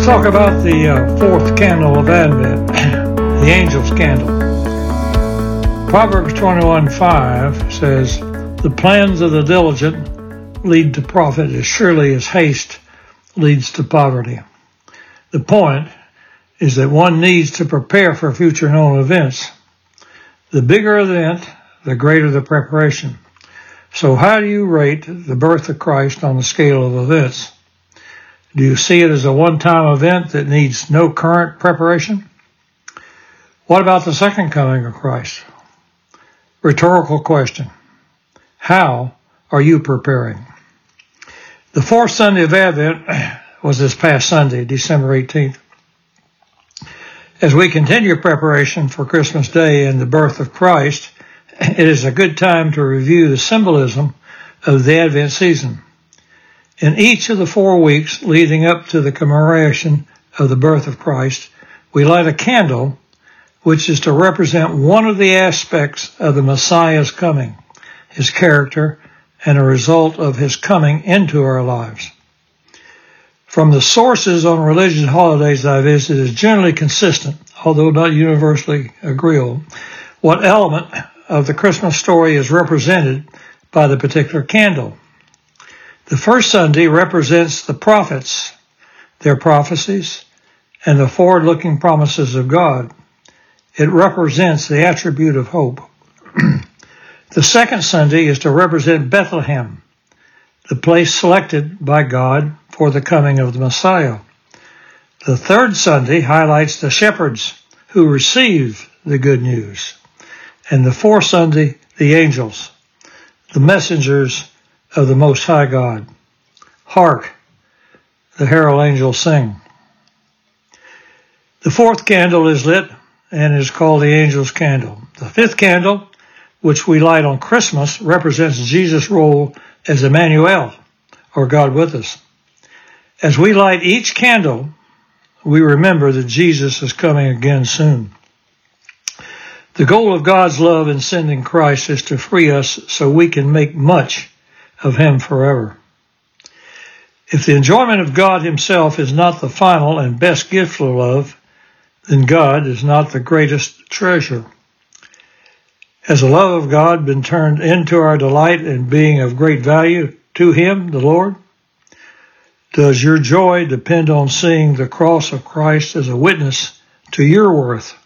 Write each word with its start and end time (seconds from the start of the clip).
Let's 0.00 0.08
talk 0.08 0.24
about 0.24 0.64
the 0.64 0.88
uh, 0.88 1.16
fourth 1.18 1.58
candle 1.58 1.98
of 1.98 2.08
Advent, 2.08 2.68
the 3.18 3.50
angel's 3.50 3.90
candle. 3.90 4.28
Proverbs 5.90 6.32
21:5 6.32 7.70
says, 7.70 8.18
"The 8.62 8.72
plans 8.74 9.20
of 9.20 9.32
the 9.32 9.42
diligent 9.42 10.64
lead 10.64 10.94
to 10.94 11.02
profit 11.02 11.50
as 11.50 11.66
surely 11.66 12.14
as 12.14 12.26
haste 12.26 12.78
leads 13.36 13.72
to 13.72 13.84
poverty." 13.84 14.40
The 15.32 15.40
point 15.40 15.88
is 16.58 16.76
that 16.76 16.88
one 16.88 17.20
needs 17.20 17.50
to 17.58 17.66
prepare 17.66 18.14
for 18.14 18.32
future 18.32 18.70
known 18.70 19.00
events. 19.00 19.50
The 20.50 20.62
bigger 20.62 20.98
event, 20.98 21.46
the 21.84 21.94
greater 21.94 22.30
the 22.30 22.40
preparation. 22.40 23.18
So 23.92 24.16
how 24.16 24.40
do 24.40 24.46
you 24.46 24.64
rate 24.64 25.04
the 25.06 25.36
birth 25.36 25.68
of 25.68 25.78
Christ 25.78 26.24
on 26.24 26.38
the 26.38 26.42
scale 26.42 26.86
of 26.86 27.10
events? 27.10 27.52
Do 28.54 28.64
you 28.64 28.74
see 28.74 29.00
it 29.00 29.10
as 29.10 29.24
a 29.24 29.32
one-time 29.32 29.92
event 29.94 30.30
that 30.30 30.48
needs 30.48 30.90
no 30.90 31.10
current 31.10 31.60
preparation? 31.60 32.28
What 33.66 33.80
about 33.80 34.04
the 34.04 34.12
second 34.12 34.50
coming 34.50 34.84
of 34.84 34.94
Christ? 34.94 35.44
Rhetorical 36.60 37.20
question. 37.20 37.70
How 38.58 39.14
are 39.52 39.60
you 39.60 39.78
preparing? 39.78 40.44
The 41.72 41.82
fourth 41.82 42.10
Sunday 42.10 42.42
of 42.42 42.52
Advent 42.52 43.06
was 43.62 43.78
this 43.78 43.94
past 43.94 44.28
Sunday, 44.28 44.64
December 44.64 45.22
18th. 45.22 45.56
As 47.40 47.54
we 47.54 47.68
continue 47.70 48.16
preparation 48.16 48.88
for 48.88 49.04
Christmas 49.04 49.48
Day 49.48 49.86
and 49.86 50.00
the 50.00 50.06
birth 50.06 50.40
of 50.40 50.52
Christ, 50.52 51.10
it 51.60 51.78
is 51.78 52.04
a 52.04 52.10
good 52.10 52.36
time 52.36 52.72
to 52.72 52.82
review 52.82 53.28
the 53.28 53.38
symbolism 53.38 54.14
of 54.66 54.82
the 54.82 54.98
Advent 54.98 55.30
season. 55.30 55.82
In 56.80 56.98
each 56.98 57.28
of 57.28 57.36
the 57.36 57.46
four 57.46 57.82
weeks 57.82 58.22
leading 58.22 58.64
up 58.64 58.86
to 58.88 59.02
the 59.02 59.12
commemoration 59.12 60.06
of 60.38 60.48
the 60.48 60.56
birth 60.56 60.86
of 60.86 60.98
Christ, 60.98 61.50
we 61.92 62.06
light 62.06 62.26
a 62.26 62.32
candle 62.32 62.98
which 63.62 63.90
is 63.90 64.00
to 64.00 64.12
represent 64.12 64.74
one 64.74 65.06
of 65.06 65.18
the 65.18 65.34
aspects 65.34 66.18
of 66.18 66.34
the 66.34 66.42
Messiah's 66.42 67.10
coming, 67.10 67.58
his 68.08 68.30
character, 68.30 68.98
and 69.44 69.58
a 69.58 69.62
result 69.62 70.18
of 70.18 70.36
his 70.36 70.56
coming 70.56 71.04
into 71.04 71.42
our 71.42 71.62
lives. 71.62 72.10
From 73.44 73.72
the 73.72 73.82
sources 73.82 74.46
on 74.46 74.60
religious 74.60 75.06
holidays 75.06 75.66
I 75.66 75.82
visited 75.82 76.28
is 76.28 76.34
generally 76.34 76.72
consistent, 76.72 77.36
although 77.62 77.90
not 77.90 78.14
universally 78.14 78.92
agreeable, 79.02 79.62
what 80.22 80.46
element 80.46 80.86
of 81.28 81.46
the 81.46 81.52
Christmas 81.52 81.98
story 81.98 82.36
is 82.36 82.50
represented 82.50 83.28
by 83.70 83.86
the 83.86 83.98
particular 83.98 84.42
candle. 84.42 84.96
The 86.10 86.16
first 86.16 86.50
Sunday 86.50 86.88
represents 86.88 87.64
the 87.64 87.72
prophets, 87.72 88.52
their 89.20 89.36
prophecies, 89.36 90.24
and 90.84 90.98
the 90.98 91.06
forward-looking 91.06 91.78
promises 91.78 92.34
of 92.34 92.48
God. 92.48 92.92
It 93.76 93.88
represents 93.88 94.66
the 94.66 94.84
attribute 94.84 95.36
of 95.36 95.46
hope. 95.46 95.80
the 97.30 97.44
second 97.44 97.84
Sunday 97.84 98.24
is 98.24 98.40
to 98.40 98.50
represent 98.50 99.08
Bethlehem, 99.08 99.84
the 100.68 100.74
place 100.74 101.14
selected 101.14 101.76
by 101.78 102.02
God 102.02 102.56
for 102.70 102.90
the 102.90 103.00
coming 103.00 103.38
of 103.38 103.52
the 103.52 103.60
Messiah. 103.60 104.18
The 105.26 105.36
third 105.36 105.76
Sunday 105.76 106.22
highlights 106.22 106.80
the 106.80 106.90
shepherds 106.90 107.62
who 107.90 108.08
receive 108.08 108.90
the 109.06 109.18
good 109.18 109.42
news. 109.42 109.94
And 110.72 110.84
the 110.84 110.90
fourth 110.90 111.26
Sunday, 111.26 111.78
the 111.98 112.14
angels, 112.14 112.72
the 113.52 113.60
messengers 113.60 114.49
of 114.94 115.08
the 115.08 115.14
Most 115.14 115.44
High 115.44 115.66
God. 115.66 116.06
Hark, 116.84 117.30
the 118.38 118.46
herald 118.46 118.82
angels 118.82 119.18
sing. 119.18 119.56
The 121.62 121.70
fourth 121.70 122.04
candle 122.04 122.48
is 122.48 122.66
lit 122.66 122.90
and 123.30 123.56
is 123.56 123.70
called 123.70 124.02
the 124.02 124.12
angel's 124.12 124.50
candle. 124.50 125.00
The 125.18 125.26
fifth 125.26 125.56
candle, 125.56 126.08
which 126.60 126.88
we 126.88 126.98
light 126.98 127.24
on 127.24 127.38
Christmas, 127.38 128.00
represents 128.00 128.58
Jesus' 128.58 129.10
role 129.10 129.54
as 129.86 130.02
Emmanuel, 130.02 130.72
or 131.34 131.46
God 131.46 131.74
with 131.74 131.94
us. 131.94 132.18
As 133.22 133.38
we 133.38 133.52
light 133.52 133.82
each 133.82 134.14
candle, 134.14 134.70
we 135.44 135.60
remember 135.60 136.10
that 136.10 136.26
Jesus 136.26 136.82
is 136.82 136.92
coming 136.92 137.26
again 137.26 137.64
soon. 137.64 138.10
The 139.74 139.84
goal 139.84 140.14
of 140.14 140.24
God's 140.24 140.58
love 140.58 140.88
in 140.88 141.00
sending 141.00 141.44
Christ 141.44 141.90
is 141.90 142.02
to 142.04 142.18
free 142.18 142.50
us 142.50 142.80
so 142.88 143.10
we 143.10 143.28
can 143.28 143.52
make 143.52 143.74
much 143.74 144.29
of 144.82 144.96
him 144.96 145.18
forever. 145.18 145.76
If 147.28 147.46
the 147.46 147.54
enjoyment 147.54 148.00
of 148.00 148.14
God 148.14 148.42
himself 148.42 148.98
is 148.98 149.12
not 149.12 149.40
the 149.40 149.48
final 149.48 149.98
and 149.98 150.18
best 150.18 150.50
gift 150.50 150.80
of 150.80 150.96
love, 150.96 151.40
then 152.08 152.26
God 152.26 152.66
is 152.66 152.82
not 152.82 153.10
the 153.10 153.20
greatest 153.20 153.88
treasure. 153.88 154.44
Has 156.02 156.22
the 156.22 156.28
love 156.28 156.64
of 156.64 156.70
God 156.70 157.06
been 157.06 157.22
turned 157.22 157.60
into 157.60 157.98
our 157.98 158.18
delight 158.18 158.62
and 158.62 158.90
being 158.90 159.20
of 159.20 159.36
great 159.36 159.60
value 159.60 160.16
to 160.34 160.52
him, 160.52 160.90
the 160.90 160.98
Lord? 160.98 161.36
Does 162.72 163.02
your 163.02 163.18
joy 163.18 163.66
depend 163.66 164.10
on 164.10 164.28
seeing 164.28 164.74
the 164.74 164.88
cross 164.88 165.32
of 165.32 165.44
Christ 165.44 165.96
as 165.96 166.08
a 166.08 166.16
witness 166.16 166.80
to 167.12 167.24
your 167.24 167.52
worth 167.52 167.96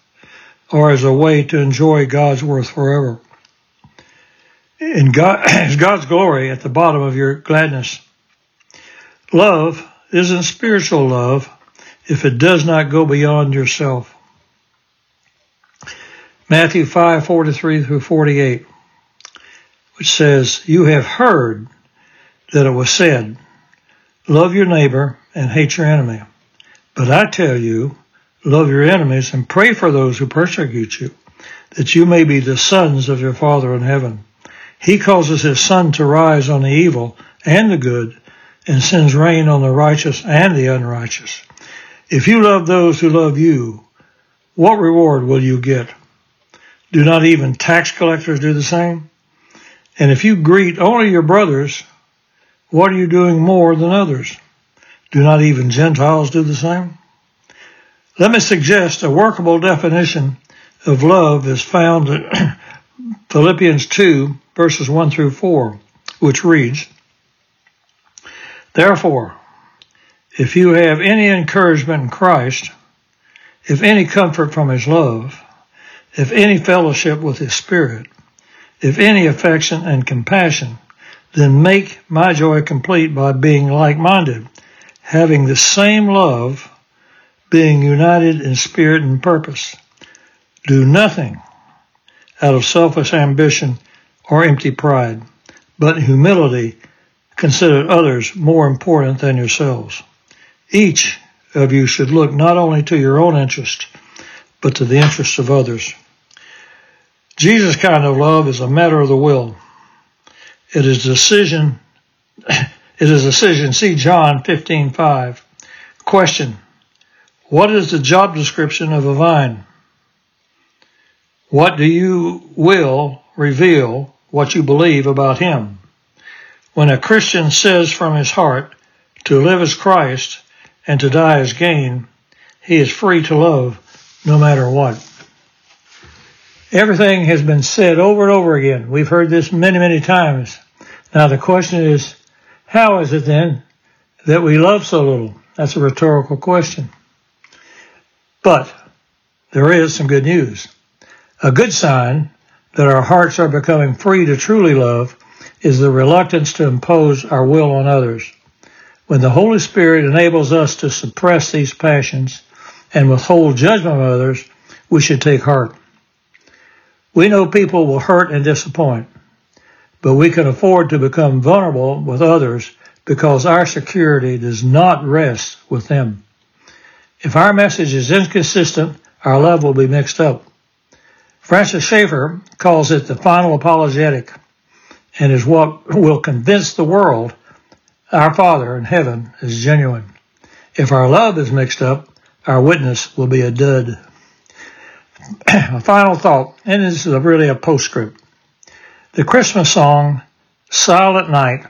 or 0.71 0.91
as 0.91 1.05
a 1.05 1.13
way 1.13 1.45
to 1.45 1.59
enjoy 1.59 2.07
God's 2.07 2.43
worth 2.43 2.71
forever? 2.71 3.21
In 4.81 5.13
God, 5.13 5.45
is 5.71 5.77
God's 5.77 6.07
glory 6.07 6.51
at 6.51 6.61
the 6.61 6.69
bottom 6.69 7.03
of 7.03 7.17
your 7.17 7.35
gladness. 7.35 8.01
Love 9.33 9.87
isn't 10.13 10.43
spiritual 10.45 11.09
love 11.09 11.51
if 12.07 12.25
it 12.25 12.39
does 12.39 12.65
not 12.65 12.91
go 12.91 13.07
beyond 13.07 13.55
yourself. 13.55 14.15
Matthew 16.49 16.85
5, 16.85 17.25
43 17.25 17.85
through 17.85 18.01
48, 18.01 18.67
which 19.97 20.13
says, 20.13 20.63
You 20.69 20.85
have 20.85 21.07
heard 21.07 21.69
that 22.53 22.67
it 22.67 22.71
was 22.71 22.91
said, 22.91 23.39
love 24.29 24.55
your 24.55 24.67
neighbor 24.67 25.19
and 25.35 25.51
hate 25.51 25.77
your 25.77 25.87
enemy. 25.87 26.23
But 26.95 27.11
I 27.11 27.31
tell 27.31 27.57
you, 27.57 27.97
love 28.45 28.69
your 28.69 28.83
enemies 28.83 29.35
and 29.35 29.49
pray 29.49 29.75
for 29.75 29.91
those 29.91 30.19
who 30.19 30.27
persecute 30.27 31.01
you, 31.01 31.11
that 31.71 31.95
you 31.95 32.07
may 32.07 32.25
be 32.25 32.41
the 32.41 32.57
sons 32.57 33.09
of 33.09 33.21
your 33.21 33.35
Father 33.35 33.75
in 33.75 33.83
heaven. 33.83 34.25
He 34.85 34.99
causes 34.99 35.41
his 35.41 35.61
sun 35.61 35.93
to 35.93 36.05
rise 36.05 36.51
on 36.51 36.61
the 36.61 36.69
evil 36.69 37.17
and 37.47 37.73
the 37.73 37.79
good 37.79 38.21
and 38.67 38.83
sends 38.83 39.15
rain 39.15 39.49
on 39.49 39.63
the 39.63 39.71
righteous 39.71 40.23
and 40.27 40.55
the 40.55 40.67
unrighteous. 40.67 41.43
If 42.11 42.29
you 42.29 42.43
love 42.43 42.67
those 42.67 43.01
who 43.01 43.09
love 43.09 43.39
you, 43.39 43.83
what 44.55 44.75
reward 44.75 45.25
will 45.25 45.43
you 45.43 45.59
get? 45.59 45.89
Do 46.93 47.03
not 47.03 47.25
even 47.25 47.55
tax 47.55 47.93
collectors 47.93 48.41
do 48.41 48.53
the 48.53 48.63
same? 48.63 49.09
And 49.99 50.11
if 50.11 50.23
you 50.23 50.37
greet 50.37 50.79
only 50.79 51.09
your 51.09 51.23
brothers, 51.23 51.83
what 52.69 52.93
are 52.93 52.99
you 52.99 53.07
doing 53.07 53.41
more 53.41 53.75
than 53.75 53.91
others? 53.91 54.37
Do 55.13 55.23
not 55.23 55.41
even 55.41 55.71
Gentiles 55.71 56.29
do 56.29 56.43
the 56.43 56.55
same? 56.55 56.99
Let 58.19 58.31
me 58.31 58.39
suggest 58.39 59.03
a 59.03 59.09
workable 59.09 59.61
definition 59.61 60.37
of 60.85 61.03
love 61.03 61.49
is 61.49 61.63
found 61.63 62.11
in 62.11 62.29
Philippians 63.31 63.87
2 63.87 64.41
verses 64.55 64.89
1 64.89 65.11
through 65.11 65.31
4, 65.31 65.79
which 66.21 66.45
reads, 66.45 66.87
Therefore, 68.73 69.37
if 70.37 70.57
you 70.57 70.71
have 70.71 71.01
any 71.01 71.29
encouragement 71.29 72.05
in 72.05 72.09
Christ, 72.11 72.71
if 73.67 73.83
any 73.83 74.05
comfort 74.05 74.53
from 74.53 74.69
his 74.69 74.87
love, 74.87 75.41
if 76.15 76.33
any 76.33 76.59
fellowship 76.59 77.21
with 77.21 77.39
his 77.39 77.55
spirit, 77.55 78.07
if 78.81 78.99
any 78.99 79.27
affection 79.27 79.83
and 79.87 80.07
compassion, 80.07 80.79
then 81.33 81.63
make 81.63 81.99
my 82.09 82.33
joy 82.33 82.63
complete 82.63 83.15
by 83.15 83.33
being 83.33 83.69
like-minded, 83.69 84.49
having 85.03 85.47
the 85.47 85.57
same 85.57 86.07
love, 86.07 86.71
being 87.51 87.83
united 87.83 88.41
in 88.41 88.55
spirit 88.55 89.03
and 89.03 89.23
purpose. 89.23 89.75
Do 90.67 90.85
nothing 90.85 91.41
out 92.41 92.55
of 92.55 92.65
selfish 92.65 93.13
ambition 93.13 93.79
or 94.29 94.45
empty 94.45 94.71
pride, 94.71 95.23
but 95.79 96.03
humility 96.03 96.79
consider 97.37 97.91
others 97.91 98.35
more 98.35 98.67
important 98.67 99.19
than 99.19 99.37
yourselves. 99.37 100.03
Each 100.71 101.19
of 101.55 101.73
you 101.73 101.87
should 101.87 102.11
look 102.11 102.33
not 102.33 102.57
only 102.57 102.83
to 102.85 102.97
your 102.97 103.19
own 103.19 103.37
interest, 103.37 103.87
but 104.61 104.77
to 104.77 104.85
the 104.85 104.99
interests 104.99 105.39
of 105.39 105.51
others. 105.51 105.95
Jesus' 107.37 107.77
kind 107.77 108.05
of 108.05 108.17
love 108.17 108.49
is 108.49 108.61
a 108.61 108.71
matter 108.71 109.01
of 109.01 109.09
the 109.09 109.17
will. 109.17 109.57
It 110.73 110.87
is 110.87 111.03
decision. 111.03 111.79
It 112.97 113.11
is 113.11 113.25
decision. 113.25 113.73
See 113.73 113.97
John 113.97 114.45
15:5. 114.45 115.41
Question: 116.05 116.59
What 117.47 117.73
is 117.73 117.91
the 117.91 117.99
job 117.99 118.37
description 118.37 118.93
of 118.93 119.05
a 119.05 119.15
vine? 119.15 119.65
What 121.49 121.77
do 121.77 121.85
you 121.85 122.49
will 122.55 123.21
reveal 123.37 124.14
what 124.35 124.53
you 124.53 124.65
believe 124.65 125.07
about 125.07 125.39
him. 125.39 125.79
When 126.73 126.91
a 126.91 126.99
Christian 126.99 127.53
says 127.53 127.93
from 127.93 128.17
his 128.17 128.33
heart 128.33 128.75
to 129.27 129.41
live 129.41 129.61
as 129.63 129.75
Christ 129.75 130.41
and 130.89 130.99
to 130.99 131.09
die 131.09 131.39
is 131.39 131.53
gain, 131.53 132.09
he 132.61 132.79
is 132.79 132.91
free 132.91 133.23
to 133.23 133.37
love 133.37 133.79
no 134.27 134.37
matter 134.37 134.69
what. 134.69 134.97
Everything 136.73 137.27
has 137.27 137.43
been 137.43 137.63
said 137.63 138.01
over 138.01 138.25
and 138.25 138.33
over 138.33 138.57
again. 138.57 138.91
We've 138.91 139.07
heard 139.07 139.31
this 139.31 139.53
many, 139.53 139.79
many 139.79 140.01
times. 140.01 140.59
Now 141.15 141.29
the 141.29 141.39
question 141.39 141.85
is, 141.85 142.17
how 142.67 142.99
is 142.99 143.13
it 143.13 143.27
then 143.27 143.63
that 144.27 144.43
we 144.43 144.59
love 144.59 144.85
so 144.85 145.05
little? 145.05 145.35
That's 145.55 145.77
a 145.77 145.81
rhetorical 145.81 146.39
question. 146.39 146.89
But 148.43 148.75
there 149.53 149.71
is 149.71 149.95
some 149.95 150.09
good 150.09 150.25
news. 150.25 150.67
A 151.41 151.53
good 151.53 151.73
sign 151.73 152.31
that 152.75 152.87
our 152.87 153.03
hearts 153.03 153.39
are 153.39 153.49
becoming 153.49 153.95
free 153.95 154.27
to 154.27 154.37
truly 154.37 154.75
love 154.75 155.17
is 155.61 155.79
the 155.79 155.91
reluctance 155.91 156.55
to 156.55 156.67
impose 156.67 157.25
our 157.25 157.47
will 157.47 157.73
on 157.73 157.87
others. 157.87 158.33
When 159.07 159.21
the 159.21 159.31
Holy 159.31 159.59
Spirit 159.59 160.05
enables 160.05 160.53
us 160.53 160.77
to 160.77 160.91
suppress 160.91 161.53
these 161.53 161.75
passions 161.75 162.43
and 162.93 163.11
withhold 163.11 163.57
judgment 163.57 163.97
of 163.97 164.03
others, 164.03 164.45
we 164.91 165.01
should 165.01 165.21
take 165.21 165.43
heart. 165.43 165.75
We 167.15 167.29
know 167.29 167.47
people 167.47 167.87
will 167.87 168.01
hurt 168.01 168.33
and 168.33 168.45
disappoint, 168.45 169.09
but 170.03 170.15
we 170.15 170.31
can 170.31 170.47
afford 170.47 170.91
to 170.91 170.99
become 170.99 171.41
vulnerable 171.41 172.01
with 172.01 172.23
others 172.23 172.77
because 173.05 173.47
our 173.47 173.67
security 173.67 174.39
does 174.39 174.65
not 174.65 175.05
rest 175.05 175.59
with 175.71 175.89
them. 175.89 176.25
If 177.21 177.37
our 177.37 177.53
message 177.53 177.95
is 177.95 178.11
inconsistent, 178.11 178.99
our 179.25 179.41
love 179.41 179.63
will 179.63 179.75
be 179.75 179.87
mixed 179.87 180.21
up. 180.21 180.45
Francis 181.45 181.85
Schaeffer 181.85 182.41
calls 182.57 182.91
it 182.91 183.07
the 183.07 183.15
final 183.15 183.55
apologetic 183.55 184.33
and 185.19 185.31
is 185.31 185.45
what 185.45 185.87
will 185.95 186.21
convince 186.21 186.73
the 186.73 186.85
world 186.85 187.35
our 188.11 188.33
Father 188.33 188.79
in 188.79 188.85
heaven 188.85 189.31
is 189.43 189.63
genuine. 189.63 190.07
If 190.75 190.91
our 190.91 191.07
love 191.07 191.37
is 191.37 191.53
mixed 191.53 191.83
up, 191.83 192.09
our 192.47 192.63
witness 192.63 193.15
will 193.15 193.27
be 193.27 193.43
a 193.43 193.51
dud. 193.51 193.99
a 195.47 195.81
final 195.81 196.15
thought, 196.15 196.59
and 196.65 196.83
this 196.83 197.05
is 197.05 197.15
really 197.15 197.49
a 197.49 197.55
postscript. 197.55 198.19
The 199.13 199.25
Christmas 199.25 199.71
song, 199.71 200.23
Silent 200.71 201.29
Night, 201.29 201.67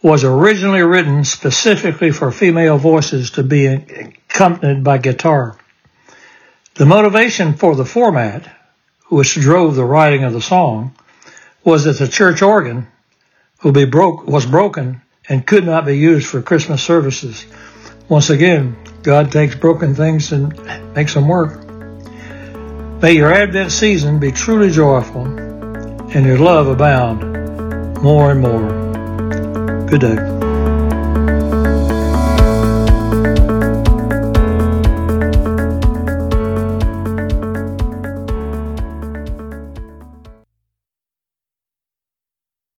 was 0.00 0.24
originally 0.24 0.82
written 0.82 1.22
specifically 1.24 2.12
for 2.12 2.32
female 2.32 2.78
voices 2.78 3.32
to 3.32 3.42
be 3.42 3.66
accompanied 3.66 4.82
by 4.82 4.96
guitar. 4.96 5.58
The 6.76 6.84
motivation 6.84 7.54
for 7.54 7.74
the 7.74 7.86
format, 7.86 8.54
which 9.08 9.34
drove 9.34 9.76
the 9.76 9.84
writing 9.84 10.24
of 10.24 10.34
the 10.34 10.42
song, 10.42 10.94
was 11.64 11.84
that 11.84 11.98
the 11.98 12.06
church 12.06 12.42
organ 12.42 12.86
broke, 13.62 14.26
was 14.26 14.44
broken 14.44 15.00
and 15.26 15.46
could 15.46 15.64
not 15.64 15.86
be 15.86 15.96
used 15.96 16.26
for 16.28 16.42
Christmas 16.42 16.82
services. 16.82 17.46
Once 18.10 18.28
again, 18.28 18.76
God 19.02 19.32
takes 19.32 19.54
broken 19.54 19.94
things 19.94 20.32
and 20.32 20.52
makes 20.94 21.14
them 21.14 21.28
work. 21.28 21.66
May 23.00 23.12
your 23.12 23.32
Advent 23.32 23.72
season 23.72 24.18
be 24.18 24.30
truly 24.30 24.70
joyful 24.70 25.24
and 25.24 26.26
your 26.26 26.38
love 26.38 26.66
abound 26.66 28.02
more 28.02 28.32
and 28.32 28.40
more. 28.42 29.86
Good 29.86 30.02
day. 30.02 30.45